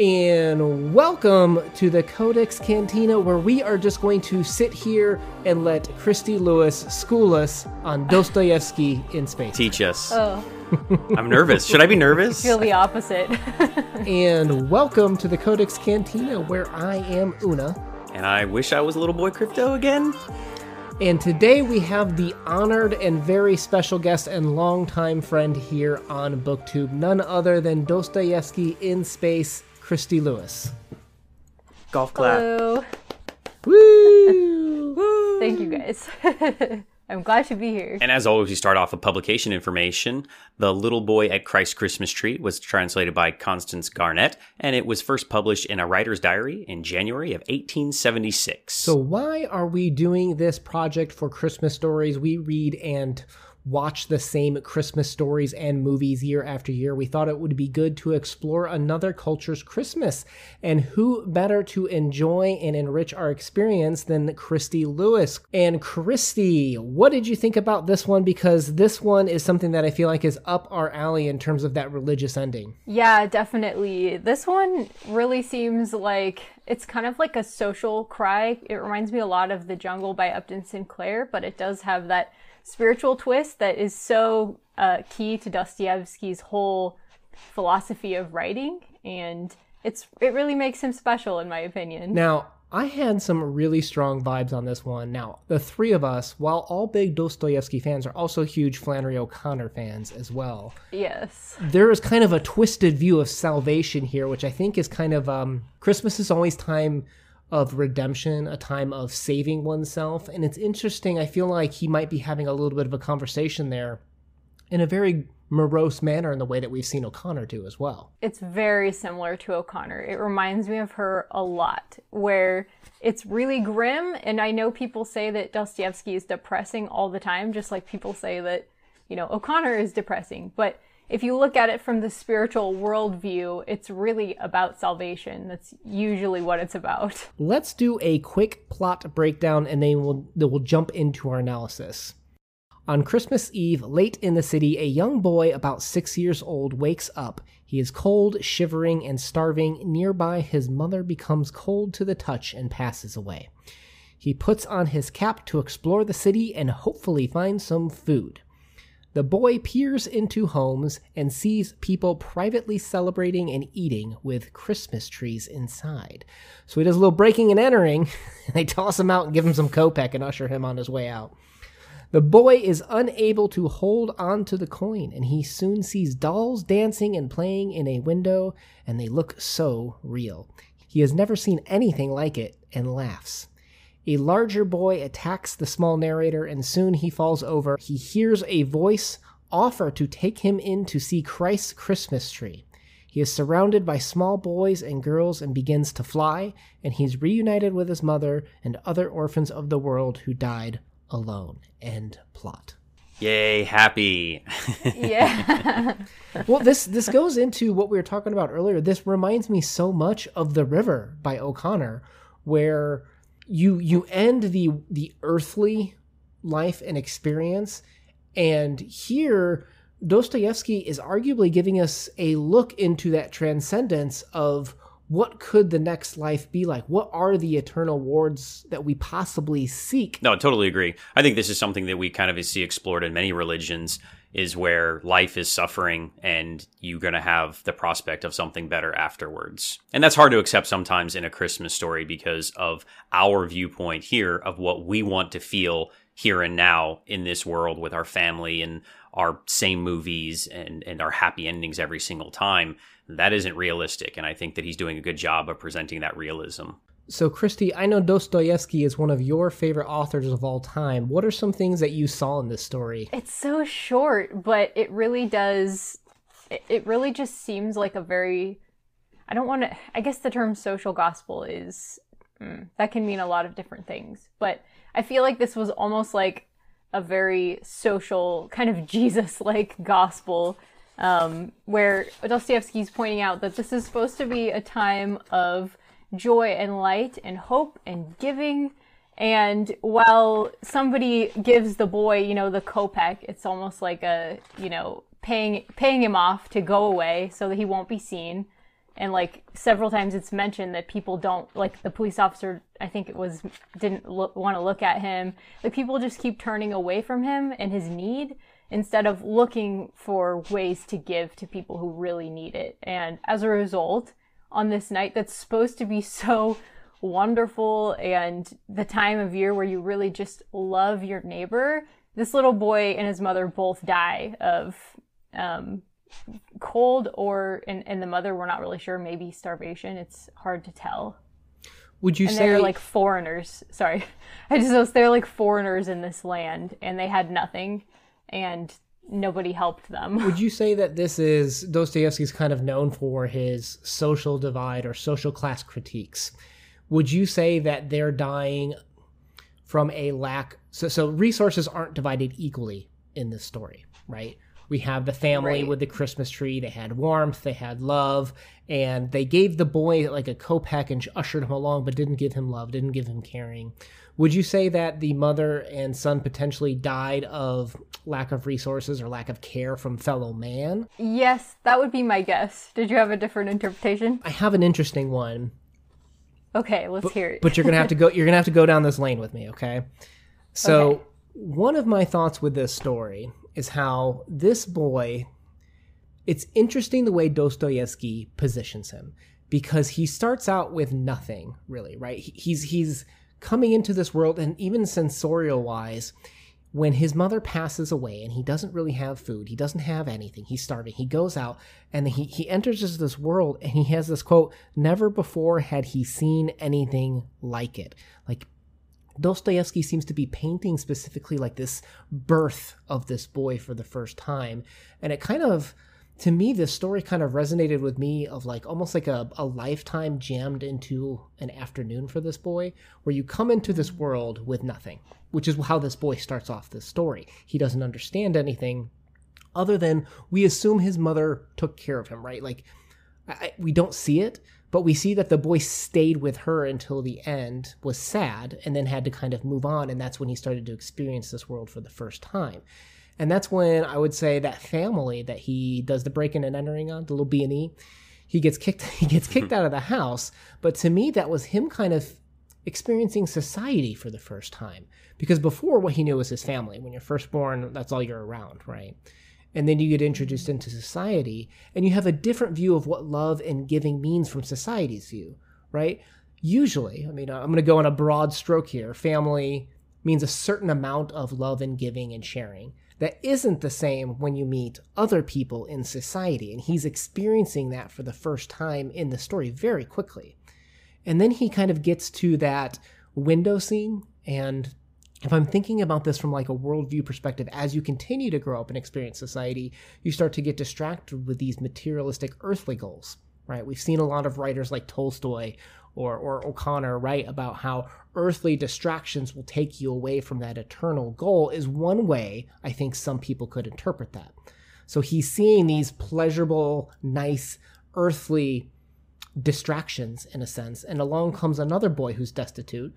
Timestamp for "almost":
275.70-276.14, 293.44-293.82, 418.66-418.94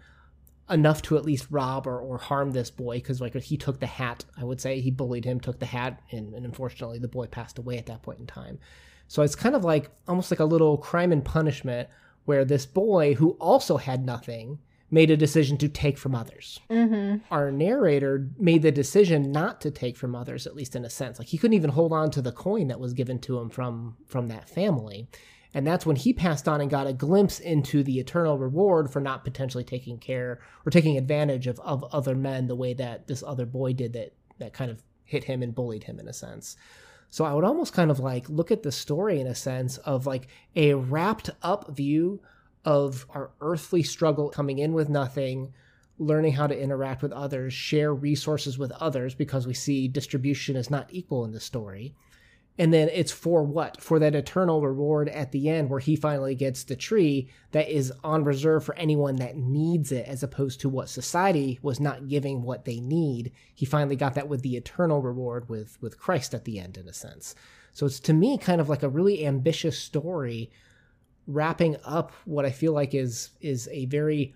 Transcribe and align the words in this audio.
enough 0.74 1.01
to 1.03 1.18
at 1.18 1.25
least 1.25 1.48
rob 1.50 1.88
or, 1.88 2.00
or 2.00 2.18
harm 2.18 2.51
this 2.51 2.70
boy 2.70 2.96
because 2.96 3.22
like 3.22 3.36
he 3.36 3.58
took 3.58 3.80
the 3.80 3.86
hat. 3.86 4.25
I 4.38 4.44
would 4.44 4.60
say 4.60 4.80
he 4.80 4.92
bullied 4.92 5.25
him 5.25 5.39
took 5.39 5.60
the 5.60 5.65
hat 5.65 6.01
and, 6.12 6.34
and 6.34 6.46
unfortunately 6.46 7.00
the 7.00 7.08
boy 7.08 7.27
passed 7.27 7.60
away 7.60 7.77
at 7.77 7.86
that 7.86 8.01
point 8.01 8.20
in 8.20 8.27
time. 8.27 8.60
So 9.08 9.22
it's 9.22 9.36
kind 9.36 9.56
of 9.56 9.63
like 9.63 9.92
almost 10.08 10.32
like 10.32 10.39
a 10.39 10.46
little 10.46 10.77
crime 10.77 11.12
and 11.12 11.24
punishment 11.24 11.89
where 12.25 12.46
this 12.46 12.65
boy 12.65 13.13
who 13.15 13.32
also 13.32 13.77
had 13.77 14.06
nothing 14.06 14.60
made 14.89 15.10
a 15.10 15.18
decision 15.18 15.58
to 15.58 15.68
take 15.68 15.98
from 15.98 16.13
others. 16.13 16.60
Mm-hmm. 16.70 17.18
our 17.32 17.51
narrator 17.51 18.30
made 18.38 18.62
the 18.62 18.72
decision 18.72 19.32
not 19.32 19.60
to 19.62 19.72
take 19.72 19.98
from 19.98 20.15
others 20.15 20.46
at 20.46 20.56
least 20.56 20.75
in 20.75 20.86
a 20.86 20.89
sense. 20.89 21.20
Like 21.20 21.30
he 21.30 21.38
couldn't 21.38 21.56
even 21.56 21.72
hold 21.72 21.94
on 21.94 22.12
to 22.12 22.22
the 22.22 22.32
coin 22.32 22.68
that 22.68 22.80
was 22.80 22.94
given 22.94 23.20
to 23.20 23.39
him 23.39 23.50
from 23.50 23.98
from 24.08 24.27
that 24.27 24.50
family 24.50 25.08
and 25.53 25.67
that's 25.67 25.86
when 25.86 25.95
he 25.95 26.13
passed 26.13 26.48
on 26.48 26.62
and 26.62 26.69
got 26.69 26.88
a 26.88 26.93
glimpse 26.93 27.39
into 27.39 27.83
the 27.83 28.00
eternal 28.00 28.38
reward 28.38 28.91
for 28.91 29.00
not 29.00 29.24
potentially 29.24 29.63
taking 29.63 30.00
care 30.00 30.39
or 30.65 30.72
taking 30.72 30.98
advantage 30.98 31.48
of, 31.48 31.60
of 31.60 31.83
other 31.93 32.15
men 32.15 32.48
the 32.48 32.55
way 32.55 32.74
that 32.74 33.07
this 33.07 33.24
other 33.24 33.45
boy 33.45 33.74
did 33.74 33.93
that 33.93 34.13
that 34.39 34.53
kind 34.53 34.72
of 34.72 34.83
hit 35.03 35.25
him 35.25 35.43
and 35.43 35.53
bullied 35.53 35.83
him 35.83 36.00
in 36.00 36.07
a 36.07 36.13
sense. 36.13 36.57
So 37.10 37.25
i 37.25 37.33
would 37.33 37.43
almost 37.43 37.74
kind 37.74 37.91
of 37.91 38.00
like 38.00 38.27
look 38.29 38.50
at 38.50 38.63
the 38.63 38.72
story 38.72 39.19
in 39.19 39.27
a 39.27 39.36
sense 39.36 39.77
of 39.77 40.07
like 40.07 40.27
a 40.55 40.74
wrapped 40.74 41.29
up 41.43 41.75
view 41.75 42.22
of 42.65 43.05
our 43.12 43.31
earthly 43.41 43.83
struggle 43.83 44.29
coming 44.29 44.57
in 44.57 44.74
with 44.74 44.89
nothing 44.89 45.53
learning 46.00 46.33
how 46.33 46.48
to 46.48 46.60
interact 46.60 47.03
with 47.03 47.12
others 47.12 47.53
share 47.53 47.93
resources 47.93 48.57
with 48.57 48.72
others 48.72 49.13
because 49.13 49.45
we 49.45 49.53
see 49.53 49.88
distribution 49.88 50.55
is 50.55 50.72
not 50.72 50.88
equal 50.89 51.24
in 51.24 51.31
the 51.31 51.39
story 51.39 51.93
and 52.57 52.72
then 52.72 52.89
it's 52.89 53.12
for 53.12 53.43
what? 53.43 53.81
For 53.81 53.98
that 54.00 54.13
eternal 54.13 54.62
reward 54.62 55.10
at 55.10 55.31
the 55.31 55.50
end 55.50 55.69
where 55.69 55.79
he 55.79 55.95
finally 55.95 56.36
gets 56.36 56.63
the 56.63 56.75
tree 56.75 57.29
that 57.51 57.67
is 57.67 57.91
on 58.03 58.24
reserve 58.24 58.63
for 58.63 58.75
anyone 58.75 59.15
that 59.15 59.38
needs 59.38 59.91
it, 59.91 60.07
as 60.07 60.22
opposed 60.22 60.62
to 60.62 60.69
what 60.69 60.89
society 60.89 61.60
was 61.63 61.79
not 61.79 62.07
giving 62.07 62.43
what 62.43 62.65
they 62.65 62.79
need. 62.79 63.31
He 63.55 63.65
finally 63.65 63.95
got 63.95 64.13
that 64.13 64.27
with 64.27 64.43
the 64.43 64.55
eternal 64.55 65.01
reward 65.01 65.50
with, 65.50 65.81
with 65.81 65.98
Christ 65.98 66.36
at 66.36 66.45
the 66.45 66.60
end, 66.60 66.77
in 66.77 66.88
a 66.88 66.93
sense. 66.93 67.33
So 67.72 67.88
it's 67.88 68.00
to 68.01 68.13
me 68.13 68.38
kind 68.38 68.62
of 68.62 68.69
like 68.69 68.83
a 68.83 68.89
really 68.89 69.25
ambitious 69.25 69.79
story 69.79 70.51
wrapping 71.25 71.77
up 71.83 72.12
what 72.25 72.45
I 72.45 72.51
feel 72.51 72.74
like 72.74 72.93
is 72.93 73.31
is 73.41 73.67
a 73.72 73.86
very 73.86 74.36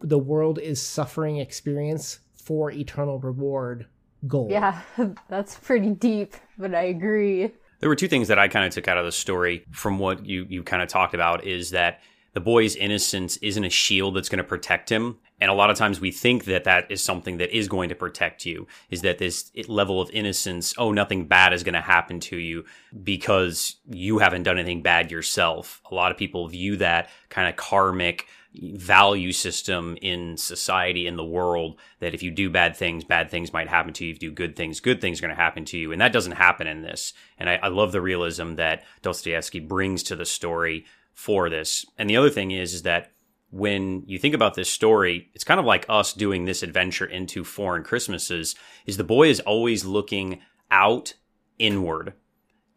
the 0.00 0.18
world 0.18 0.58
is 0.58 0.82
suffering 0.82 1.36
experience 1.36 2.18
for 2.34 2.70
eternal 2.70 3.18
reward 3.20 3.86
goal. 4.26 4.48
yeah 4.50 4.80
that's 5.28 5.56
pretty 5.58 5.90
deep 5.90 6.34
but 6.58 6.74
i 6.74 6.82
agree 6.82 7.50
There 7.80 7.88
were 7.88 7.96
two 7.96 8.08
things 8.08 8.28
that 8.28 8.38
I 8.38 8.48
kind 8.48 8.64
of 8.64 8.72
took 8.72 8.88
out 8.88 8.96
of 8.96 9.04
the 9.04 9.12
story 9.12 9.64
from 9.70 9.98
what 9.98 10.24
you 10.24 10.46
you 10.48 10.62
kind 10.62 10.82
of 10.82 10.88
talked 10.88 11.14
about 11.14 11.44
is 11.44 11.70
that 11.70 12.00
the 12.34 12.40
boy's 12.40 12.74
innocence 12.76 13.36
isn't 13.38 13.64
a 13.64 13.70
shield 13.70 14.16
that's 14.16 14.28
going 14.28 14.38
to 14.38 14.44
protect 14.44 14.90
him. 14.90 15.18
And 15.40 15.50
a 15.50 15.54
lot 15.54 15.70
of 15.70 15.76
times 15.76 16.00
we 16.00 16.10
think 16.10 16.44
that 16.46 16.64
that 16.64 16.90
is 16.90 17.02
something 17.02 17.36
that 17.38 17.56
is 17.56 17.68
going 17.68 17.88
to 17.90 17.94
protect 17.94 18.44
you, 18.44 18.66
is 18.90 19.02
that 19.02 19.18
this 19.18 19.52
level 19.68 20.00
of 20.00 20.10
innocence, 20.10 20.74
oh, 20.76 20.90
nothing 20.92 21.26
bad 21.26 21.52
is 21.52 21.62
going 21.62 21.74
to 21.74 21.80
happen 21.80 22.18
to 22.20 22.36
you 22.36 22.64
because 23.02 23.76
you 23.88 24.18
haven't 24.18 24.42
done 24.42 24.58
anything 24.58 24.82
bad 24.82 25.10
yourself. 25.12 25.80
A 25.90 25.94
lot 25.94 26.10
of 26.10 26.18
people 26.18 26.48
view 26.48 26.76
that 26.78 27.08
kind 27.28 27.48
of 27.48 27.56
karmic 27.56 28.26
value 28.54 29.32
system 29.32 29.96
in 30.00 30.36
society, 30.36 31.06
in 31.06 31.16
the 31.16 31.24
world, 31.24 31.78
that 32.00 32.14
if 32.14 32.22
you 32.22 32.30
do 32.30 32.48
bad 32.48 32.76
things, 32.76 33.04
bad 33.04 33.30
things 33.30 33.52
might 33.52 33.68
happen 33.68 33.92
to 33.94 34.04
you. 34.04 34.12
If 34.12 34.22
you 34.22 34.30
do 34.30 34.34
good 34.34 34.56
things, 34.56 34.80
good 34.80 35.00
things 35.00 35.18
are 35.18 35.22
going 35.22 35.36
to 35.36 35.42
happen 35.42 35.64
to 35.66 35.78
you. 35.78 35.92
And 35.92 36.00
that 36.00 36.12
doesn't 36.12 36.32
happen 36.32 36.66
in 36.66 36.82
this. 36.82 37.12
And 37.38 37.50
I, 37.50 37.56
I 37.56 37.68
love 37.68 37.92
the 37.92 38.00
realism 38.00 38.54
that 38.54 38.84
Dostoevsky 39.02 39.60
brings 39.60 40.02
to 40.04 40.16
the 40.16 40.24
story 40.24 40.84
for 41.12 41.48
this. 41.48 41.84
And 41.98 42.08
the 42.08 42.16
other 42.16 42.30
thing 42.30 42.50
is, 42.50 42.74
is 42.74 42.82
that 42.82 43.10
when 43.50 44.02
you 44.06 44.18
think 44.18 44.34
about 44.34 44.54
this 44.54 44.70
story, 44.70 45.30
it's 45.34 45.44
kind 45.44 45.60
of 45.60 45.66
like 45.66 45.86
us 45.88 46.12
doing 46.12 46.44
this 46.44 46.62
adventure 46.62 47.06
into 47.06 47.44
foreign 47.44 47.84
Christmases, 47.84 48.56
is 48.84 48.96
the 48.96 49.04
boy 49.04 49.28
is 49.28 49.40
always 49.40 49.84
looking 49.84 50.40
out 50.70 51.14
inward 51.58 52.14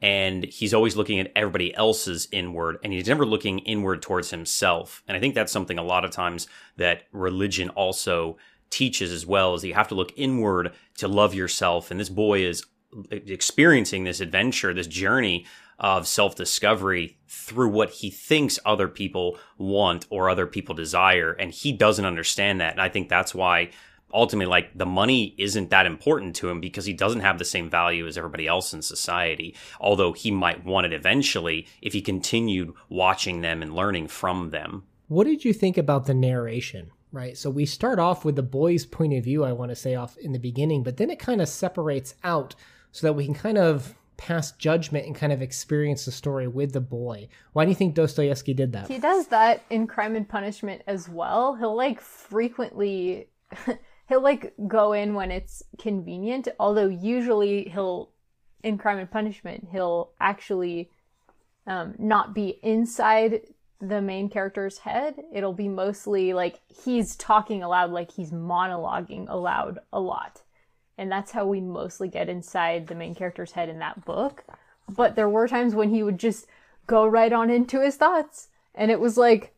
and 0.02 0.44
he's 0.46 0.74
always 0.74 0.96
looking 0.96 1.20
at 1.20 1.32
everybody 1.36 1.74
else's 1.76 2.28
inward 2.32 2.78
and 2.84 2.94
he's 2.94 3.08
never 3.08 3.26
looking 3.26 3.60
inward 3.60 4.02
towards 4.02 4.30
himself. 4.30 5.04
And 5.08 5.18
I 5.18 5.20
think 5.20 5.34
that's 5.34 5.52
something 5.52 5.80
a 5.80 5.84
lot 5.84 6.06
of 6.06 6.12
times 6.12 6.48
that 6.78 7.04
religion 7.12 7.70
also 7.70 8.38
teaches 8.70 9.12
as 9.12 9.26
well 9.26 9.56
is 9.56 9.64
you 9.64 9.74
have 9.74 9.88
to 9.88 9.96
look 9.96 10.14
inward 10.16 10.74
to 10.98 11.08
love 11.08 11.34
yourself. 11.34 11.90
And 11.90 12.00
this 12.00 12.10
boy 12.10 12.44
is 12.44 12.64
experiencing 13.10 14.04
this 14.04 14.22
adventure, 14.22 14.74
this 14.74 14.88
journey 14.88 15.46
of 15.80 16.08
self 16.08 16.36
discovery 16.36 17.18
through 17.28 17.70
what 17.70 17.92
he 17.92 18.10
thinks 18.10 18.60
other 18.66 18.88
people 18.88 19.38
want 19.58 20.06
or 20.10 20.30
other 20.30 20.48
people 20.48 20.76
desire. 20.76 21.32
And 21.34 21.52
he 21.52 21.72
doesn't 21.72 22.06
understand 22.06 22.62
that. 22.62 22.74
And 22.74 22.82
I 22.82 22.90
think 22.90 23.10
that's 23.10 23.34
why 23.34 23.72
ultimately 24.14 24.50
like 24.50 24.78
the 24.78 24.86
money 24.86 25.36
isn't 25.38 25.70
that 25.70 25.86
important 25.86 26.36
to 26.36 26.50
him 26.50 26.60
because 26.60 26.86
he 26.86 26.94
doesn't 26.94 27.22
have 27.22 27.38
the 27.38 27.46
same 27.46 27.70
value 27.70 28.08
as 28.08 28.18
everybody 28.18 28.48
else 28.48 28.74
in 28.74 28.82
society 28.82 29.56
although 29.80 30.14
he 30.14 30.32
might 30.32 30.66
want 30.66 30.86
it 30.86 30.94
eventually 30.94 31.68
if 31.82 31.94
he 31.94 32.02
continued 32.02 32.74
watching 32.90 33.42
them 33.42 33.62
and 33.62 33.76
learning 33.76 34.08
from 34.08 34.50
them 34.50 34.84
what 35.08 35.26
did 35.26 35.44
you 35.44 35.54
think 35.54 35.78
about 35.78 36.06
the 36.06 36.14
narration 36.14 36.90
right 37.12 37.38
so 37.38 37.50
we 37.50 37.66
start 37.66 38.00
off 38.00 38.24
with 38.24 38.36
the 38.36 38.44
boy's 38.44 38.86
point 38.86 39.14
of 39.14 39.24
view 39.24 39.44
i 39.44 39.52
want 39.52 39.70
to 39.70 39.76
say 39.76 39.96
off 39.96 40.18
in 40.18 40.32
the 40.32 40.40
beginning 40.40 40.84
but 40.84 40.98
then 40.98 41.10
it 41.10 41.20
kind 41.20 41.42
of 41.42 41.50
separates 41.50 42.16
out 42.24 42.56
so 42.92 43.06
that 43.06 43.14
we 43.14 43.26
can 43.26 43.34
kind 43.34 43.58
of 43.58 43.96
pass 44.18 44.52
judgment 44.54 45.06
and 45.06 45.16
kind 45.16 45.32
of 45.32 45.42
experience 45.42 46.06
the 46.06 46.12
story 46.12 46.48
with 46.48 46.74
the 46.74 46.82
boy. 46.82 47.28
Why 47.54 47.66
do 47.66 47.70
you 47.70 47.76
think 47.76 47.94
Dostoevsky 47.94 48.54
did 48.54 48.74
that? 48.74 48.88
He 48.88 48.98
does 48.98 49.28
that 49.28 49.64
in 49.70 49.88
Crime 49.88 50.16
and 50.16 50.28
Punishment 50.28 50.82
as 50.88 51.08
well. 51.08 51.56
He'll 51.56 51.76
like 51.76 52.02
frequently 52.02 53.30
he'll 54.08 54.22
like 54.22 54.54
go 54.68 54.94
in 54.94 55.14
when 55.14 55.32
it's 55.32 55.64
convenient, 55.78 56.48
although 56.60 56.88
usually 56.88 57.70
he'll 57.70 58.12
in 58.64 58.78
Crime 58.78 58.98
and 58.98 59.12
Punishment, 59.12 59.68
he'll 59.72 60.12
actually 60.20 60.90
um, 61.68 61.96
not 61.98 62.34
be 62.34 62.60
inside 62.64 63.42
the 63.80 64.02
main 64.02 64.30
character's 64.30 64.80
head. 64.80 65.16
It'll 65.34 65.54
be 65.54 65.68
mostly 65.68 66.34
like 66.34 66.60
he's 66.84 67.16
talking 67.16 67.62
aloud, 67.62 67.92
like 67.92 68.12
he's 68.12 68.32
monologuing 68.32 69.30
aloud 69.30 69.80
a 69.94 70.00
lot 70.00 70.42
and 70.98 71.12
that's 71.12 71.32
how 71.32 71.46
we 71.46 71.62
mostly 71.62 72.08
get 72.08 72.30
inside 72.30 72.88
the 72.88 72.96
main 72.96 73.14
character's 73.14 73.52
head 73.52 73.70
in 73.70 73.80
that 73.80 74.04
book. 74.04 74.44
But 74.90 75.16
there 75.16 75.30
were 75.30 75.48
times 75.48 75.76
when 75.76 75.90
he 75.90 76.02
would 76.02 76.18
just 76.18 76.48
go 76.88 77.06
right 77.06 77.32
on 77.32 77.50
into 77.50 77.82
his 77.82 77.96
thoughts, 77.96 78.50
and 78.74 78.90
it 78.90 79.00
was 79.00 79.18
like 79.18 79.54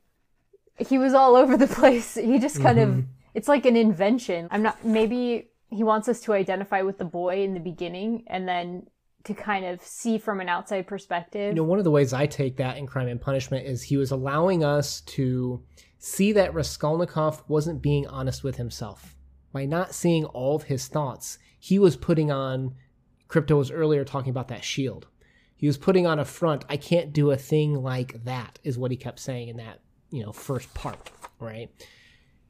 he 0.77 0.97
was 0.97 1.13
all 1.13 1.35
over 1.35 1.55
the 1.55 1.67
place. 1.79 2.15
He 2.15 2.39
just 2.39 2.61
kind 2.61 2.77
mm-hmm. 2.77 2.99
of 2.99 3.05
it's 3.33 3.47
like 3.47 3.65
an 3.65 3.75
invention. 3.75 4.47
I'm 4.51 4.63
not 4.63 4.83
maybe 4.83 5.49
he 5.69 5.83
wants 5.83 6.07
us 6.07 6.19
to 6.21 6.33
identify 6.33 6.81
with 6.81 6.97
the 6.97 7.05
boy 7.05 7.43
in 7.43 7.53
the 7.53 7.59
beginning 7.59 8.23
and 8.27 8.47
then 8.47 8.87
to 9.25 9.33
kind 9.33 9.65
of 9.65 9.81
see 9.81 10.17
from 10.17 10.39
an 10.39 10.49
outside 10.49 10.87
perspective. 10.87 11.49
You 11.49 11.55
know, 11.55 11.63
one 11.63 11.77
of 11.77 11.83
the 11.83 11.91
ways 11.91 12.13
I 12.13 12.25
take 12.25 12.57
that 12.57 12.77
in 12.77 12.87
Crime 12.87 13.07
and 13.07 13.19
Punishment 13.19 13.65
is 13.65 13.83
he 13.83 13.97
was 13.97 14.11
allowing 14.11 14.63
us 14.63 15.01
to 15.01 15.63
see 15.97 16.31
that 16.31 16.53
Raskolnikov 16.53 17.43
wasn't 17.47 17.81
being 17.81 18.07
honest 18.07 18.43
with 18.43 18.55
himself 18.55 19.15
by 19.51 19.65
not 19.65 19.93
seeing 19.93 20.25
all 20.25 20.55
of 20.55 20.63
his 20.63 20.87
thoughts, 20.87 21.37
he 21.59 21.79
was 21.79 21.95
putting 21.95 22.31
on, 22.31 22.75
Crypto 23.27 23.57
was 23.57 23.71
earlier 23.71 24.05
talking 24.05 24.29
about 24.29 24.47
that 24.49 24.63
shield. 24.63 25.07
He 25.55 25.67
was 25.67 25.77
putting 25.77 26.07
on 26.07 26.19
a 26.19 26.25
front, 26.25 26.63
I 26.69 26.77
can't 26.77 27.11
do 27.11 27.31
a 27.31 27.37
thing 27.37 27.75
like 27.75 28.23
that, 28.23 28.59
is 28.63 28.77
what 28.77 28.91
he 28.91 28.97
kept 28.97 29.19
saying 29.19 29.49
in 29.49 29.57
that, 29.57 29.81
you 30.09 30.23
know, 30.23 30.31
first 30.31 30.73
part, 30.73 31.11
right? 31.39 31.69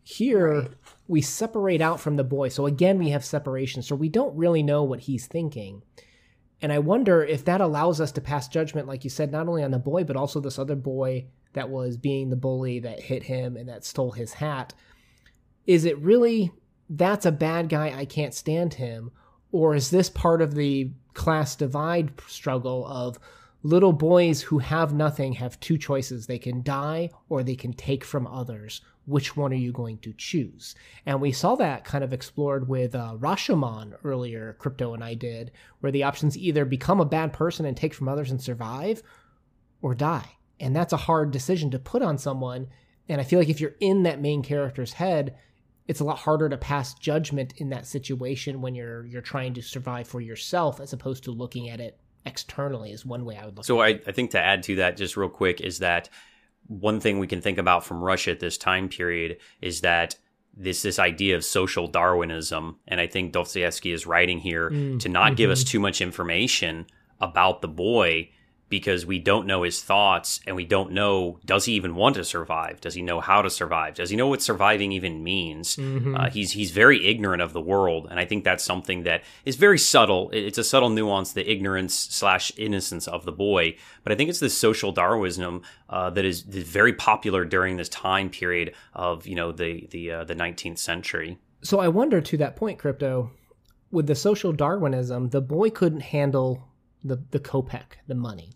Here, 0.10 0.62
right. 0.62 0.72
we 1.08 1.22
separate 1.22 1.82
out 1.82 2.00
from 2.00 2.16
the 2.16 2.24
boy. 2.24 2.50
So 2.50 2.66
again, 2.66 2.98
we 2.98 3.10
have 3.12 3.24
separation. 3.24 3.84
So 3.84 3.96
we 3.96 4.10
don't 4.10 4.36
really 4.36 4.63
know 4.63 4.84
what 4.84 5.01
he's 5.01 5.28
thinking. 5.28 5.84
And 6.63 6.74
I 6.74 6.80
wonder 6.80 7.24
if 7.24 7.46
that 7.46 7.62
allows 7.62 8.01
us 8.01 8.12
to 8.13 8.22
pass 8.22 8.48
judgment, 8.48 8.88
like 8.88 9.04
you 9.04 9.12
said, 9.12 9.32
not 9.32 9.48
only 9.48 9.62
on 9.63 9.70
the 9.70 9.78
boy, 9.78 10.04
but 10.04 10.16
also 10.16 10.39
this 10.39 10.58
other 10.58 10.75
boy 10.75 11.28
that 11.54 11.70
was 11.70 11.96
being 11.96 12.32
the 12.32 12.36
bully 12.36 12.80
that 12.80 13.00
hit 13.00 13.22
him 13.22 13.56
and 13.56 13.70
that 13.70 13.86
stole 13.86 14.10
his 14.10 14.34
hat. 14.34 14.74
Is 15.68 15.86
it 15.86 16.00
really 16.00 16.51
that's 16.89 17.28
a 17.28 17.32
bad 17.32 17.70
guy, 17.70 17.94
I 17.96 18.06
can't 18.06 18.34
stand 18.34 18.74
him? 18.74 19.12
Or 19.51 19.75
is 19.75 19.92
this 19.92 20.10
part 20.10 20.42
of 20.42 20.56
the 20.56 20.92
class 21.13 21.56
divide 21.56 22.20
struggle 22.28 22.84
of 22.88 23.20
little 23.62 23.94
boys 23.94 24.42
who 24.42 24.60
have 24.60 24.94
nothing 24.94 25.34
have 25.34 25.60
two 25.60 25.78
choices? 25.78 26.28
They 26.28 26.39
can 26.39 26.63
die 26.63 27.10
or 27.28 27.44
they 27.44 27.56
can 27.56 27.74
take 27.74 28.04
from 28.04 28.28
others. 28.28 28.82
Which 29.06 29.36
one 29.36 29.51
are 29.51 29.56
you 29.56 29.72
going 29.72 29.98
to 30.00 30.13
choose? 30.13 30.75
And 31.06 31.20
we 31.20 31.32
saw 31.32 31.56
that 31.56 31.84
kind 31.84 32.04
of 32.04 32.13
explored 32.13 32.68
with 32.68 32.96
uh, 32.96 33.16
Rashomon 33.18 33.96
earlier, 34.04 34.56
Crypto 34.60 34.94
and 34.94 35.04
I 35.04 35.16
did, 35.16 35.51
where 35.80 35.92
the 35.92 36.04
options 36.04 36.38
either 36.38 36.63
become 36.63 37.00
a 37.00 37.06
bad 37.06 37.34
person 37.34 37.66
and 37.66 37.75
take 37.75 37.94
from 37.94 38.08
others 38.08 38.32
and 38.32 38.42
survive 38.42 39.01
or 39.82 39.96
die. 39.96 40.38
And 40.60 40.75
that's 40.75 40.94
a 40.94 40.98
hard 40.98 41.32
decision 41.32 41.72
to 41.72 41.80
put 41.80 42.01
on 42.01 42.18
someone. 42.18 42.68
And 43.08 43.20
I 43.20 43.24
feel 43.24 43.39
like 43.39 43.50
if 43.50 43.60
you're 43.60 43.75
in 43.80 44.04
that 44.04 44.22
main 44.22 44.44
character's 44.44 44.94
head, 44.94 45.36
it's 45.88 46.01
a 46.01 46.06
lot 46.06 46.20
harder 46.20 46.48
to 46.50 46.58
pass 46.58 46.94
judgment 46.94 47.56
in 47.58 47.70
that 47.70 47.88
situation 47.88 48.62
when 48.62 48.75
you're 48.75 49.08
you're 49.08 49.24
trying 49.24 49.56
to 49.56 49.62
survive 49.63 50.08
for 50.08 50.22
yourself 50.22 50.80
as 50.80 50.94
opposed 50.94 51.24
to 51.24 51.32
looking 51.32 51.68
at 51.68 51.80
it 51.80 51.98
externally 52.25 52.91
is 52.91 53.05
one 53.05 53.25
way 53.25 53.38
I 53.38 53.45
would 53.45 53.55
look 53.57 53.65
so 53.65 53.81
I, 53.81 53.99
I 54.05 54.11
think 54.11 54.31
to 54.31 54.39
add 54.39 54.63
to 54.63 54.75
that 54.77 54.97
just 54.97 55.17
real 55.17 55.29
quick 55.29 55.61
is 55.61 55.79
that 55.79 56.09
one 56.67 56.99
thing 56.99 57.17
we 57.17 57.27
can 57.27 57.41
think 57.41 57.57
about 57.57 57.83
from 57.83 58.01
Russia 58.01 58.31
at 58.31 58.39
this 58.39 58.57
time 58.57 58.89
period 58.89 59.38
is 59.61 59.81
that 59.81 60.15
this 60.55 60.81
this 60.81 60.99
idea 60.99 61.35
of 61.35 61.43
social 61.43 61.88
Darwinism, 61.88 62.77
and 62.88 62.99
I 62.99 63.07
think 63.07 63.31
Dostoevsky 63.31 63.91
is 63.91 64.05
writing 64.05 64.39
here 64.39 64.69
mm, 64.69 64.99
to 64.99 65.09
not 65.09 65.27
mm-hmm. 65.27 65.35
give 65.35 65.49
us 65.49 65.63
mm-hmm. 65.63 65.69
too 65.69 65.79
much 65.79 66.01
information 66.01 66.85
about 67.19 67.61
the 67.61 67.67
boy 67.67 68.29
because 68.69 69.05
we 69.05 69.19
don't 69.19 69.47
know 69.47 69.63
his 69.63 69.81
thoughts 69.81 70.39
and 70.45 70.55
we 70.55 70.65
don't 70.65 70.91
know 70.91 71.39
does 71.45 71.65
he 71.65 71.73
even 71.73 71.95
want 71.95 72.15
to 72.15 72.23
survive? 72.23 72.79
Does 72.79 72.93
he 72.93 73.01
know 73.01 73.19
how 73.19 73.41
to 73.41 73.49
survive? 73.49 73.95
Does 73.95 74.09
he 74.09 74.15
know 74.15 74.27
what 74.27 74.41
surviving 74.41 74.91
even 74.91 75.23
means? 75.23 75.75
Mm-hmm. 75.75 76.15
uh, 76.15 76.29
he's 76.29 76.51
he's 76.51 76.71
very 76.71 77.07
ignorant 77.07 77.41
of 77.41 77.53
the 77.53 77.61
world 77.61 78.07
and 78.09 78.19
i 78.19 78.25
think 78.25 78.43
that's 78.43 78.63
something 78.63 79.03
that 79.03 79.23
is 79.45 79.55
very 79.55 79.79
subtle. 79.79 80.29
It's 80.31 80.57
a 80.57 80.63
subtle 80.63 80.89
nuance 80.89 81.33
the 81.33 81.49
ignorance 81.49 81.95
slash 81.95 82.51
innocence 82.57 83.07
of 83.07 83.25
the 83.25 83.31
boy 83.31 83.75
but 84.03 84.11
i 84.11 84.15
think 84.15 84.29
it's 84.29 84.39
this 84.39 84.57
social 84.57 84.91
darwinism 84.91 85.63
uh, 85.89 86.09
that 86.11 86.25
is 86.25 86.41
very 86.41 86.93
popular 86.93 87.45
during 87.45 87.77
this 87.77 87.89
time 87.89 88.29
period 88.29 88.73
of 88.93 89.25
you 89.25 89.35
know 89.35 89.51
the 89.51 89.88
the 89.91 90.11
uh, 90.11 90.23
the 90.23 90.35
19th 90.35 90.77
century. 90.77 91.38
So 91.61 91.79
i 91.79 91.88
wonder 91.88 92.21
to 92.21 92.38
that 92.38 92.55
point 92.55 92.79
crypto 92.79 93.31
with 93.91 94.07
the 94.07 94.15
social 94.15 94.53
darwinism 94.53 95.29
the 95.29 95.41
boy 95.41 95.69
couldn't 95.69 96.01
handle 96.01 96.68
the, 97.03 97.24
the 97.32 97.39
kopeck, 97.39 97.98
the 98.08 98.15
money. 98.15 98.51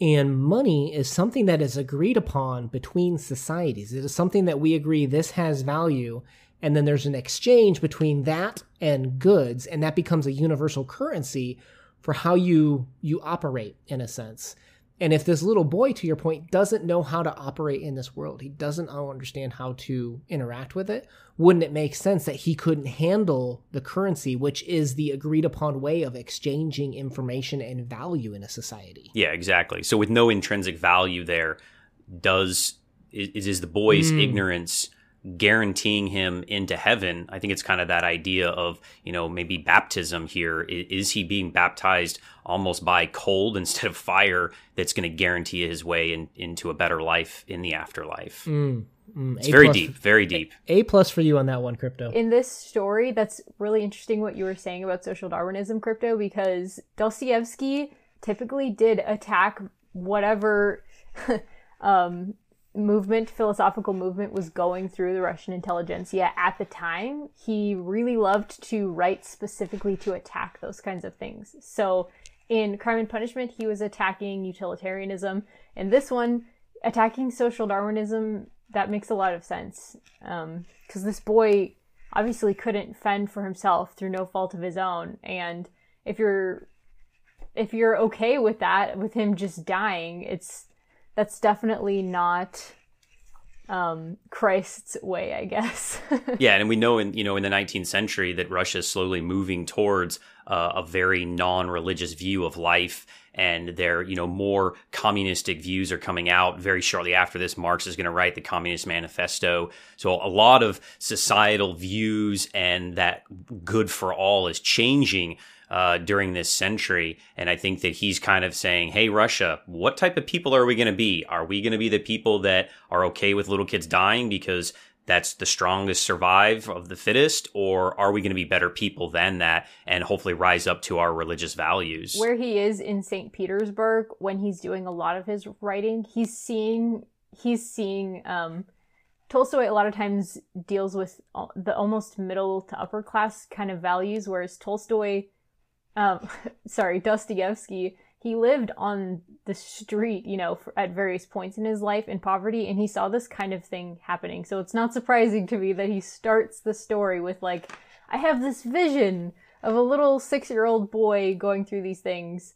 And 0.00 0.36
money 0.36 0.94
is 0.94 1.08
something 1.08 1.46
that 1.46 1.62
is 1.62 1.76
agreed 1.76 2.16
upon 2.16 2.66
between 2.66 3.18
societies. 3.18 3.92
It 3.92 4.04
is 4.04 4.14
something 4.14 4.46
that 4.46 4.58
we 4.58 4.74
agree 4.74 5.06
this 5.06 5.32
has 5.32 5.62
value. 5.62 6.22
And 6.60 6.74
then 6.76 6.84
there's 6.84 7.06
an 7.06 7.14
exchange 7.14 7.80
between 7.80 8.24
that 8.24 8.62
and 8.80 9.18
goods, 9.18 9.66
and 9.66 9.82
that 9.82 9.96
becomes 9.96 10.26
a 10.26 10.32
universal 10.32 10.84
currency 10.84 11.58
for 12.00 12.14
how 12.14 12.34
you 12.34 12.88
you 13.00 13.20
operate 13.22 13.76
in 13.86 14.00
a 14.00 14.08
sense. 14.08 14.56
And 15.02 15.12
if 15.12 15.24
this 15.24 15.42
little 15.42 15.64
boy, 15.64 15.94
to 15.94 16.06
your 16.06 16.14
point, 16.14 16.52
doesn't 16.52 16.84
know 16.84 17.02
how 17.02 17.24
to 17.24 17.34
operate 17.34 17.82
in 17.82 17.96
this 17.96 18.14
world, 18.14 18.40
he 18.40 18.48
doesn't 18.48 18.88
understand 18.88 19.54
how 19.54 19.74
to 19.78 20.20
interact 20.28 20.76
with 20.76 20.88
it, 20.88 21.08
wouldn't 21.36 21.64
it 21.64 21.72
make 21.72 21.96
sense 21.96 22.24
that 22.26 22.36
he 22.36 22.54
couldn't 22.54 22.86
handle 22.86 23.64
the 23.72 23.80
currency, 23.80 24.36
which 24.36 24.62
is 24.62 24.94
the 24.94 25.10
agreed 25.10 25.44
upon 25.44 25.80
way 25.80 26.02
of 26.02 26.14
exchanging 26.14 26.94
information 26.94 27.60
and 27.60 27.84
value 27.84 28.32
in 28.32 28.44
a 28.44 28.48
society? 28.48 29.10
Yeah, 29.12 29.32
exactly. 29.32 29.82
So 29.82 29.96
with 29.96 30.08
no 30.08 30.30
intrinsic 30.30 30.78
value 30.78 31.24
there, 31.24 31.58
does 32.20 32.74
is, 33.10 33.48
is 33.48 33.60
the 33.60 33.66
boy's 33.66 34.12
mm. 34.12 34.22
ignorance 34.22 34.88
guaranteeing 35.36 36.08
him 36.08 36.44
into 36.48 36.76
heaven. 36.76 37.26
I 37.28 37.38
think 37.38 37.52
it's 37.52 37.62
kind 37.62 37.80
of 37.80 37.88
that 37.88 38.04
idea 38.04 38.48
of, 38.48 38.80
you 39.04 39.12
know, 39.12 39.28
maybe 39.28 39.56
baptism 39.56 40.26
here. 40.26 40.62
Is 40.62 41.10
he 41.12 41.22
being 41.24 41.50
baptized 41.50 42.18
almost 42.44 42.84
by 42.84 43.06
cold 43.06 43.56
instead 43.62 43.88
of 43.88 43.96
fire 43.96 44.50
that's 44.74 44.92
going 44.92 45.08
to 45.08 45.14
guarantee 45.16 45.66
his 45.66 45.84
way 45.84 46.12
in, 46.12 46.28
into 46.34 46.70
a 46.70 46.74
better 46.74 47.00
life 47.02 47.44
in 47.46 47.62
the 47.62 47.74
afterlife? 47.74 48.44
Mm, 48.46 48.84
mm, 49.16 49.36
it's 49.38 49.48
A 49.48 49.50
very 49.52 49.66
plus- 49.66 49.76
deep, 49.76 49.94
very 49.96 50.26
deep. 50.26 50.52
A 50.68 50.82
plus 50.82 51.08
for 51.08 51.20
you 51.20 51.38
on 51.38 51.46
that 51.46 51.62
one, 51.62 51.76
crypto. 51.76 52.10
in 52.10 52.30
this 52.30 52.50
story, 52.50 53.12
that's 53.12 53.40
really 53.58 53.84
interesting 53.84 54.20
what 54.22 54.36
you 54.36 54.44
were 54.44 54.56
saying 54.56 54.82
about 54.82 55.04
social 55.04 55.28
Darwinism 55.28 55.80
crypto 55.80 56.16
because 56.18 56.80
Dostoevsky 56.96 57.92
typically 58.22 58.70
did 58.70 59.02
attack 59.06 59.60
whatever 59.92 60.82
um, 61.80 62.34
movement, 62.74 63.28
philosophical 63.28 63.92
movement 63.92 64.32
was 64.32 64.48
going 64.48 64.88
through 64.88 65.14
the 65.14 65.20
Russian 65.20 65.52
intelligentsia 65.52 66.30
at 66.36 66.56
the 66.58 66.64
time. 66.64 67.28
He 67.44 67.74
really 67.74 68.16
loved 68.16 68.62
to 68.64 68.90
write 68.90 69.24
specifically 69.24 69.96
to 69.98 70.14
attack 70.14 70.60
those 70.60 70.80
kinds 70.80 71.04
of 71.04 71.14
things. 71.16 71.54
So 71.60 72.08
in 72.48 72.78
Crime 72.78 72.98
and 72.98 73.08
Punishment, 73.08 73.52
he 73.58 73.66
was 73.66 73.80
attacking 73.80 74.44
utilitarianism. 74.44 75.44
In 75.76 75.90
this 75.90 76.10
one, 76.10 76.46
attacking 76.84 77.30
social 77.30 77.66
Darwinism, 77.66 78.48
that 78.70 78.90
makes 78.90 79.10
a 79.10 79.14
lot 79.14 79.34
of 79.34 79.44
sense. 79.44 79.96
Um, 80.24 80.64
because 80.86 81.04
this 81.04 81.20
boy 81.20 81.74
obviously 82.12 82.54
couldn't 82.54 82.96
fend 82.96 83.30
for 83.30 83.44
himself 83.44 83.94
through 83.94 84.10
no 84.10 84.26
fault 84.26 84.54
of 84.54 84.60
his 84.60 84.76
own. 84.76 85.18
And 85.22 85.68
if 86.04 86.18
you're 86.18 86.68
if 87.54 87.74
you're 87.74 87.98
okay 87.98 88.38
with 88.38 88.60
that, 88.60 88.96
with 88.96 89.12
him 89.12 89.36
just 89.36 89.66
dying, 89.66 90.22
it's 90.22 90.68
that's 91.14 91.40
definitely 91.40 92.02
not 92.02 92.72
um 93.68 94.16
Christ's 94.30 94.96
way, 95.02 95.34
I 95.34 95.44
guess. 95.44 96.00
yeah, 96.38 96.56
and 96.56 96.68
we 96.68 96.76
know 96.76 96.98
in 96.98 97.14
you 97.14 97.24
know 97.24 97.36
in 97.36 97.42
the 97.42 97.48
19th 97.48 97.86
century 97.86 98.32
that 98.34 98.50
Russia 98.50 98.78
is 98.78 98.90
slowly 98.90 99.20
moving 99.20 99.66
towards 99.66 100.20
uh, 100.46 100.72
a 100.76 100.82
very 100.82 101.24
non-religious 101.24 102.14
view 102.14 102.44
of 102.44 102.56
life, 102.56 103.06
and 103.34 103.70
their 103.70 104.02
you 104.02 104.16
know 104.16 104.26
more 104.26 104.74
communistic 104.90 105.62
views 105.62 105.92
are 105.92 105.98
coming 105.98 106.28
out. 106.28 106.60
Very 106.60 106.80
shortly 106.80 107.14
after 107.14 107.38
this, 107.38 107.56
Marx 107.56 107.86
is 107.86 107.96
going 107.96 108.04
to 108.04 108.10
write 108.10 108.34
the 108.34 108.40
Communist 108.40 108.86
Manifesto. 108.86 109.70
So 109.96 110.14
a 110.14 110.28
lot 110.28 110.62
of 110.62 110.80
societal 110.98 111.74
views 111.74 112.48
and 112.52 112.96
that 112.96 113.22
good 113.64 113.90
for 113.90 114.12
all 114.12 114.48
is 114.48 114.60
changing. 114.60 115.38
Uh, 115.72 115.96
during 115.96 116.34
this 116.34 116.50
century. 116.50 117.18
And 117.34 117.48
I 117.48 117.56
think 117.56 117.80
that 117.80 117.92
he's 117.92 118.18
kind 118.18 118.44
of 118.44 118.54
saying, 118.54 118.90
Hey, 118.90 119.08
Russia, 119.08 119.62
what 119.64 119.96
type 119.96 120.18
of 120.18 120.26
people 120.26 120.54
are 120.54 120.66
we 120.66 120.74
going 120.74 120.84
to 120.84 120.92
be? 120.92 121.24
Are 121.30 121.46
we 121.46 121.62
going 121.62 121.72
to 121.72 121.78
be 121.78 121.88
the 121.88 121.98
people 121.98 122.40
that 122.40 122.68
are 122.90 123.06
okay 123.06 123.32
with 123.32 123.48
little 123.48 123.64
kids 123.64 123.86
dying 123.86 124.28
because 124.28 124.74
that's 125.06 125.32
the 125.32 125.46
strongest 125.46 126.04
survive 126.04 126.68
of 126.68 126.90
the 126.90 126.96
fittest? 126.96 127.48
Or 127.54 127.98
are 127.98 128.12
we 128.12 128.20
going 128.20 128.32
to 128.32 128.34
be 128.34 128.44
better 128.44 128.68
people 128.68 129.08
than 129.08 129.38
that 129.38 129.66
and 129.86 130.04
hopefully 130.04 130.34
rise 130.34 130.66
up 130.66 130.82
to 130.82 130.98
our 130.98 131.14
religious 131.14 131.54
values? 131.54 132.16
Where 132.18 132.36
he 132.36 132.58
is 132.58 132.78
in 132.78 133.02
St. 133.02 133.32
Petersburg 133.32 134.08
when 134.18 134.40
he's 134.40 134.60
doing 134.60 134.86
a 134.86 134.92
lot 134.92 135.16
of 135.16 135.24
his 135.24 135.46
writing, 135.62 136.04
he's 136.04 136.36
seeing 136.36 137.06
he's 137.34 137.66
seeing 137.70 138.20
um 138.26 138.66
Tolstoy 139.30 139.70
a 139.70 139.72
lot 139.72 139.86
of 139.86 139.94
times 139.94 140.36
deals 140.66 140.94
with 140.94 141.18
the 141.56 141.74
almost 141.74 142.18
middle 142.18 142.60
to 142.60 142.78
upper 142.78 143.02
class 143.02 143.46
kind 143.46 143.70
of 143.70 143.80
values, 143.80 144.28
whereas 144.28 144.58
Tolstoy, 144.58 145.24
um, 145.96 146.28
sorry, 146.66 147.00
Dostoevsky, 147.00 147.96
he 148.22 148.36
lived 148.36 148.70
on 148.76 149.22
the 149.46 149.54
street, 149.54 150.24
you 150.26 150.36
know, 150.36 150.54
for, 150.54 150.72
at 150.78 150.94
various 150.94 151.26
points 151.26 151.58
in 151.58 151.64
his 151.64 151.82
life 151.82 152.08
in 152.08 152.20
poverty, 152.20 152.68
and 152.68 152.78
he 152.78 152.86
saw 152.86 153.08
this 153.08 153.26
kind 153.26 153.52
of 153.52 153.64
thing 153.64 153.98
happening. 154.02 154.44
So 154.44 154.60
it's 154.60 154.74
not 154.74 154.92
surprising 154.92 155.46
to 155.48 155.58
me 155.58 155.72
that 155.72 155.88
he 155.88 156.00
starts 156.00 156.60
the 156.60 156.74
story 156.74 157.20
with 157.20 157.42
like, 157.42 157.72
I 158.08 158.18
have 158.18 158.40
this 158.40 158.62
vision 158.62 159.32
of 159.62 159.74
a 159.74 159.82
little 159.82 160.20
six-year-old 160.20 160.90
boy 160.90 161.34
going 161.34 161.64
through 161.64 161.82
these 161.82 162.00
things, 162.00 162.54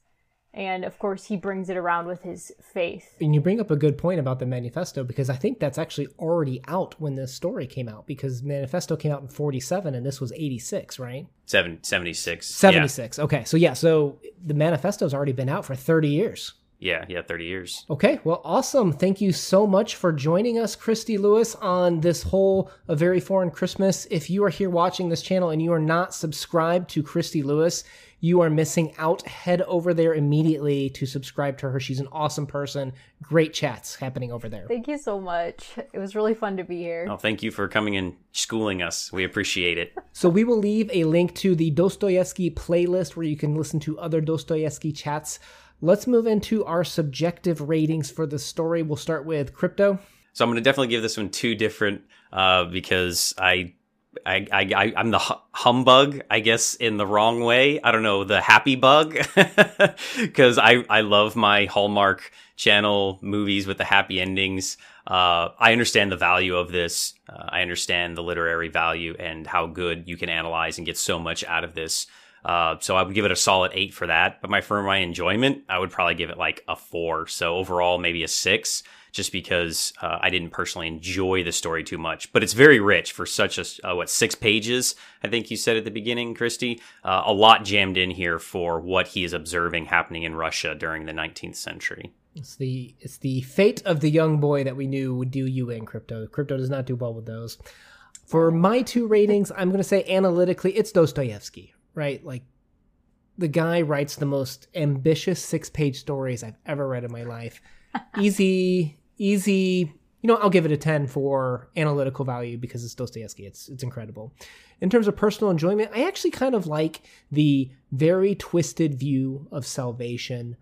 and 0.57 0.85
of 0.85 0.99
course 0.99 1.27
he 1.27 1.37
brings 1.37 1.69
it 1.69 1.77
around 1.77 2.07
with 2.07 2.23
his 2.23 2.51
faith. 2.61 3.15
And 3.21 3.35
you 3.35 3.41
bring 3.41 3.61
up 3.61 3.71
a 3.71 3.77
good 3.77 3.99
point 3.99 4.19
about 4.19 4.39
the 4.39 4.47
manifesto 4.47 5.05
because 5.05 5.29
I 5.29 5.37
think 5.37 5.61
that's 5.61 5.79
actually 5.79 6.09
already 6.19 6.63
out 6.67 6.99
when 6.99 7.15
this 7.15 7.33
story 7.33 7.67
came 7.67 7.89
out 7.89 8.07
because 8.07 8.43
manifesto 8.43 8.97
came 8.97 9.13
out 9.13 9.21
in 9.21 9.29
47 9.29 9.95
and 9.95 10.05
this 10.05 10.21
was 10.21 10.33
86, 10.33 10.99
right? 10.99 11.27
Seven, 11.45 11.79
76. 11.83 12.47
76. 12.47 13.19
Okay. 13.19 13.45
So 13.45 13.57
yeah, 13.57 13.75
so 13.75 14.19
the 14.45 14.55
manifesto's 14.55 15.13
already 15.13 15.33
been 15.33 15.51
out 15.51 15.65
for 15.65 15.75
30 15.75 16.09
years. 16.09 16.55
Yeah, 16.79 17.05
yeah, 17.09 17.17
yeah 17.17 17.23
30 17.23 17.45
years. 17.45 17.87
Okay, 17.89 18.21
well, 18.25 18.43
awesome. 18.45 18.93
Thank 18.93 19.21
you 19.21 19.33
so 19.33 19.67
much 19.67 19.97
for 19.97 20.13
joining 20.13 20.59
us, 20.59 20.77
Christy 20.77 21.17
Luis, 21.17 21.55
on 21.57 22.01
this 22.01 22.23
whole 22.23 22.71
A 22.89 22.97
Very 22.97 23.21
Foreign 23.21 23.51
Christmas. 23.51 24.07
If 24.11 24.29
you 24.29 24.45
are 24.45 24.51
here 24.51 24.71
watching 24.71 25.09
this 25.09 25.23
channel 25.23 25.51
and 25.51 25.63
you 25.63 25.73
are 25.73 25.79
not 25.79 26.15
subscribed 26.15 26.91
to 26.91 27.03
Christy 27.03 27.43
Luis, 27.43 27.85
you 28.21 28.41
are 28.41 28.51
missing 28.51 28.95
out. 28.99 29.23
Head 29.23 29.63
over 29.63 29.93
there 29.93 30.15
immediately 30.15 30.91
to 30.91 31.07
subscribe 31.07 31.59
to 31.59 31.71
her. 31.71 31.81
She's 31.81 32.01
an 32.01 32.09
awesome 32.13 32.47
person. 32.47 32.93
Great 33.23 33.53
chats 33.53 33.97
happening 33.97 34.33
over 34.33 34.49
there. 34.49 34.67
Thank 34.69 34.89
you 34.89 34.99
so 34.99 35.21
much. 35.21 35.77
It 35.93 35.99
was 35.99 36.15
really 36.15 36.35
fun 36.35 36.57
to 36.57 36.65
be 36.65 36.79
here. 36.79 37.07
Oh, 37.09 37.17
thank 37.17 37.43
you 37.43 37.51
for 37.51 37.69
coming 37.69 37.97
and 37.97 38.15
schooling 38.33 38.83
us. 38.83 39.13
We 39.13 39.25
appreciate 39.25 39.79
it. 39.79 39.93
So 40.17 40.31
we 40.31 40.45
will 40.45 40.57
leave 40.57 40.91
a 40.95 41.05
link 41.05 41.35
to 41.37 41.55
the 41.55 41.71
Dostoevsky 41.71 42.51
playlist 42.51 43.17
where 43.17 43.27
you 43.27 43.37
can 43.37 43.55
listen 43.55 43.79
to 43.81 43.99
other 43.99 44.23
Dostoevsky 44.23 44.91
chats. 44.91 45.39
Let's 45.83 46.07
move 46.07 46.27
into 46.27 46.65
our 46.65 46.85
subjective 46.85 47.61
ratings 47.61 48.11
for 48.11 48.27
the 48.27 48.39
story. 48.39 48.83
We'll 48.83 48.97
start 48.97 49.27
with 49.27 49.53
crypto. 49.53 49.99
So 50.33 50.43
I'm 50.43 50.51
going 50.51 50.57
to 50.57 50.63
definitely 50.63 50.89
give 50.89 51.03
this 51.03 51.19
one 51.19 51.29
two 51.29 51.55
different 51.55 52.03
uh, 52.33 52.65
because 52.65 53.35
I, 53.37 53.75
I, 54.27 54.47
I, 54.53 54.93
I'm 54.97 55.11
the 55.11 55.21
humbug, 55.53 56.21
I 56.31 56.41
guess, 56.41 56.75
in 56.75 56.97
the 56.97 57.07
wrong 57.07 57.41
way. 57.41 57.81
I 57.81 57.93
don't 57.93 58.03
know, 58.03 58.25
the 58.25 58.41
happy 58.41 58.75
bug, 58.75 59.17
because 60.17 60.59
I, 60.59 60.85
I 60.91 61.03
love 61.03 61.37
my 61.37 61.67
Hallmark 61.67 62.33
Channel 62.57 63.19
movies 63.23 63.67
with 63.67 63.79
the 63.79 63.85
happy 63.85 64.21
endings. 64.21 64.79
Uh, 65.07 65.51
I 65.59 65.73
understand 65.73 66.11
the 66.11 66.17
value 66.17 66.57
of 66.57 66.73
this. 66.73 67.15
Uh, 67.29 67.45
I 67.49 67.63
understand 67.63 68.17
the 68.17 68.23
literary 68.23 68.69
value 68.69 69.15
and 69.19 69.47
how 69.47 69.67
good 69.67 70.09
you 70.09 70.17
can 70.17 70.29
analyze 70.29 70.79
and 70.79 70.87
get 70.87 70.99
so 70.99 71.19
much 71.19 71.45
out 71.45 71.63
of 71.63 71.75
this. 71.75 72.07
Uh, 72.47 72.77
so 72.79 72.97
I 72.97 73.03
would 73.03 73.15
give 73.15 73.25
it 73.25 73.33
a 73.33 73.37
solid 73.37 73.73
eight 73.75 73.93
for 73.93 74.07
that. 74.07 74.41
But 74.41 74.51
my 74.51 74.61
for 74.61 74.81
my 74.83 74.99
enjoyment, 74.99 75.65
I 75.69 75.79
would 75.81 75.91
probably 75.91 76.15
give 76.15 76.31
it 76.31 76.39
like 76.39 76.63
a 76.69 76.77
four. 76.77 77.27
So 77.27 77.57
overall, 77.57 77.99
maybe 77.99 78.23
a 78.23 78.29
six, 78.29 78.85
just 79.11 79.33
because 79.33 79.93
uh, 80.01 80.19
I 80.21 80.31
didn't 80.31 80.51
personally 80.51 80.87
enjoy 80.87 81.43
the 81.43 81.51
story 81.51 81.83
too 81.83 81.99
much. 81.99 82.33
But 82.33 82.45
it's 82.45 82.53
very 82.53 82.79
rich 82.79 83.11
for 83.11 83.27
such 83.27 83.59
a 83.59 83.91
uh, 83.91 83.97
what 83.97 84.09
six 84.09 84.37
pages. 84.37 84.95
I 85.25 85.29
think 85.29 85.51
you 85.51 85.57
said 85.57 85.77
at 85.77 85.85
the 85.85 85.91
beginning, 85.91 86.35
Christy. 86.35 86.81
Uh, 87.03 87.25
a 87.27 87.33
lot 87.33 87.65
jammed 87.65 87.97
in 87.97 88.13
here 88.13 88.39
for 88.39 88.81
what 88.81 89.09
he 89.09 89.25
is 89.25 89.33
observing 89.33 89.87
happening 89.87 90.23
in 90.23 90.37
Russia 90.37 90.77
during 90.77 91.07
the 91.07 91.13
19th 91.13 91.57
century. 91.57 92.13
It's 92.37 92.55
the 92.55 92.95
it's 93.01 93.19
the 93.19 93.41
fate 93.41 93.83
of 93.85 94.01
the 94.01 94.11
young 94.11 94.39
boy 94.39 94.63
that 94.63 94.77
we 94.77 94.87
knew 94.87 95.17
would 95.17 95.33
do 95.33 95.47
you 95.47 95.71
in 95.71 95.85
crypto. 95.85 96.29
Crypto 96.29 96.59
does 96.59 96.71
not 96.71 96.87
do 96.87 96.95
well 96.95 97.13
with 97.13 97.27
those. 97.27 97.59
For 98.27 98.51
my 98.51 98.83
two 98.83 99.07
ratings, 99.07 99.51
I'm 99.57 99.69
going 99.69 99.79
to 99.79 99.85
say 99.85 100.05
analytically, 100.05 100.73
it's 100.73 100.91
Dostoevsky, 100.91 101.73
right? 101.97 102.25
Like 102.25 102.45
the 103.39 103.49
guy 103.49 103.83
writes 103.83 104.15
the 104.15 104.27
most 104.27 104.69
ambitious 104.75 105.43
six 105.43 105.69
page 105.69 105.99
stories 105.99 106.45
I've 106.45 106.59
ever 106.65 106.87
read 106.87 107.03
in 107.03 107.11
my 107.11 107.25
life. 107.25 107.61
easy, 108.21 108.99
easy. 109.19 109.93
You 110.23 110.29
know, 110.29 110.37
I'll 110.37 110.51
give 110.51 110.67
it 110.67 110.73
a 110.73 110.77
10 110.77 111.09
for 111.09 111.69
analytical 111.77 112.25
value 112.25 112.59
because 112.59 112.85
it's 112.85 112.95
Dostoevsky. 112.95 113.47
It's 113.47 113.69
it's 113.69 113.83
incredible. 113.83 114.33
In 114.81 114.91
terms 114.91 115.09
of 115.09 115.17
personal 115.17 115.51
enjoyment, 115.51 115.91
I 115.95 116.05
actually 116.05 116.31
kind 116.31 116.55
of 116.55 116.67
like 116.67 117.03
the 117.33 117.71
very 117.93 118.35
twisted 118.35 118.95
view 118.95 119.49
of 119.51 119.67
salvation. 119.67 120.57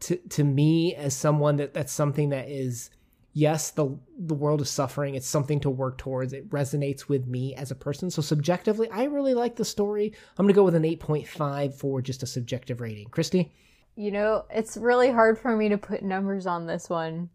To 0.00 0.16
to 0.16 0.44
me, 0.44 0.94
as 0.94 1.14
someone 1.14 1.56
that 1.56 1.74
that's 1.74 1.92
something 1.92 2.30
that 2.30 2.48
is 2.48 2.90
yes, 3.32 3.70
the 3.70 3.96
the 4.18 4.34
world 4.34 4.60
is 4.60 4.70
suffering. 4.70 5.14
It's 5.14 5.26
something 5.26 5.60
to 5.60 5.70
work 5.70 5.98
towards. 5.98 6.32
It 6.32 6.50
resonates 6.50 7.08
with 7.08 7.26
me 7.26 7.54
as 7.54 7.70
a 7.70 7.74
person. 7.74 8.10
So 8.10 8.22
subjectively, 8.22 8.88
I 8.90 9.04
really 9.04 9.34
like 9.34 9.56
the 9.56 9.64
story. 9.64 10.12
I'm 10.36 10.46
gonna 10.46 10.54
go 10.54 10.64
with 10.64 10.74
an 10.74 10.82
8.5 10.82 11.74
for 11.74 12.02
just 12.02 12.22
a 12.22 12.26
subjective 12.26 12.80
rating. 12.80 13.08
Christy? 13.08 13.52
You 13.96 14.10
know, 14.10 14.44
it's 14.50 14.76
really 14.76 15.10
hard 15.10 15.38
for 15.38 15.56
me 15.56 15.68
to 15.68 15.78
put 15.78 16.02
numbers 16.02 16.46
on 16.46 16.66
this 16.66 16.88
one. 16.88 17.30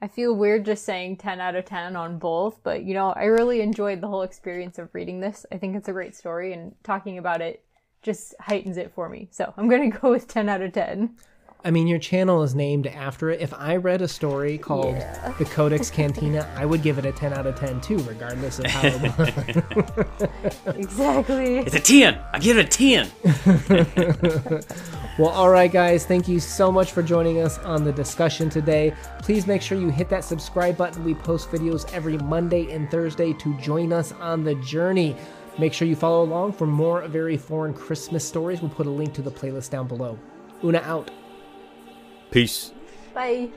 I 0.00 0.08
feel 0.08 0.34
weird 0.34 0.64
just 0.64 0.84
saying 0.84 1.18
10 1.18 1.40
out 1.40 1.54
of 1.54 1.64
10 1.64 1.94
on 1.94 2.18
both, 2.18 2.60
but 2.64 2.82
you 2.82 2.92
know, 2.92 3.10
I 3.12 3.24
really 3.24 3.60
enjoyed 3.60 4.00
the 4.00 4.08
whole 4.08 4.22
experience 4.22 4.78
of 4.78 4.92
reading 4.94 5.20
this. 5.20 5.46
I 5.52 5.58
think 5.58 5.76
it's 5.76 5.88
a 5.88 5.92
great 5.92 6.16
story, 6.16 6.52
and 6.52 6.74
talking 6.82 7.18
about 7.18 7.40
it 7.40 7.64
just 8.02 8.34
heightens 8.40 8.76
it 8.76 8.92
for 8.94 9.08
me. 9.08 9.28
So 9.30 9.54
I'm 9.56 9.68
gonna 9.68 9.90
go 10.00 10.10
with 10.10 10.26
10 10.26 10.48
out 10.48 10.60
of 10.60 10.72
10. 10.72 11.16
I 11.64 11.70
mean, 11.70 11.86
your 11.86 12.00
channel 12.00 12.42
is 12.42 12.54
named 12.56 12.88
after 12.88 13.30
it. 13.30 13.40
If 13.40 13.54
I 13.54 13.76
read 13.76 14.02
a 14.02 14.08
story 14.08 14.58
called 14.58 14.96
Yeah. 14.96 15.32
The 15.38 15.44
Codex 15.44 15.90
Cantina, 15.90 16.52
I 16.56 16.66
would 16.66 16.82
give 16.82 16.98
it 16.98 17.06
a 17.06 17.12
10 17.12 17.32
out 17.32 17.46
of 17.46 17.54
10 17.54 17.80
too, 17.80 17.98
regardless 17.98 18.58
of 18.58 18.66
how. 18.66 18.82
it 18.84 20.46
Exactly. 20.76 21.58
It's 21.58 21.74
a 21.76 21.80
10. 21.80 22.18
I 22.32 22.38
give 22.40 22.58
it 22.58 22.66
a 22.66 22.68
10. 22.68 24.62
Well, 25.18 25.28
all 25.28 25.50
right, 25.50 25.70
guys, 25.70 26.06
thank 26.06 26.26
you 26.26 26.40
so 26.40 26.72
much 26.72 26.92
for 26.92 27.02
joining 27.02 27.42
us 27.42 27.58
on 27.58 27.84
the 27.84 27.92
discussion 27.92 28.48
today. 28.48 28.94
Please 29.20 29.46
make 29.46 29.60
sure 29.60 29.78
you 29.78 29.90
hit 29.90 30.08
that 30.08 30.24
subscribe 30.24 30.78
button. 30.78 31.04
We 31.04 31.12
post 31.14 31.50
videos 31.50 31.92
every 31.92 32.16
Monday 32.16 32.72
and 32.72 32.90
Thursday 32.90 33.34
to 33.34 33.54
join 33.58 33.92
us 33.92 34.12
on 34.12 34.42
the 34.42 34.54
journey. 34.54 35.14
Make 35.58 35.74
sure 35.74 35.86
you 35.86 35.96
follow 35.96 36.22
along 36.24 36.54
for 36.54 36.66
more 36.66 37.06
very 37.08 37.36
foreign 37.36 37.74
Christmas 37.74 38.26
stories. 38.26 38.62
We'll 38.62 38.70
put 38.70 38.86
a 38.86 38.90
link 38.90 39.12
to 39.12 39.22
the 39.22 39.30
playlist 39.30 39.68
down 39.68 39.86
below. 39.86 40.18
Una 40.64 40.78
out. 40.78 41.10
Peace. 42.32 42.72
Bye. 43.12 43.50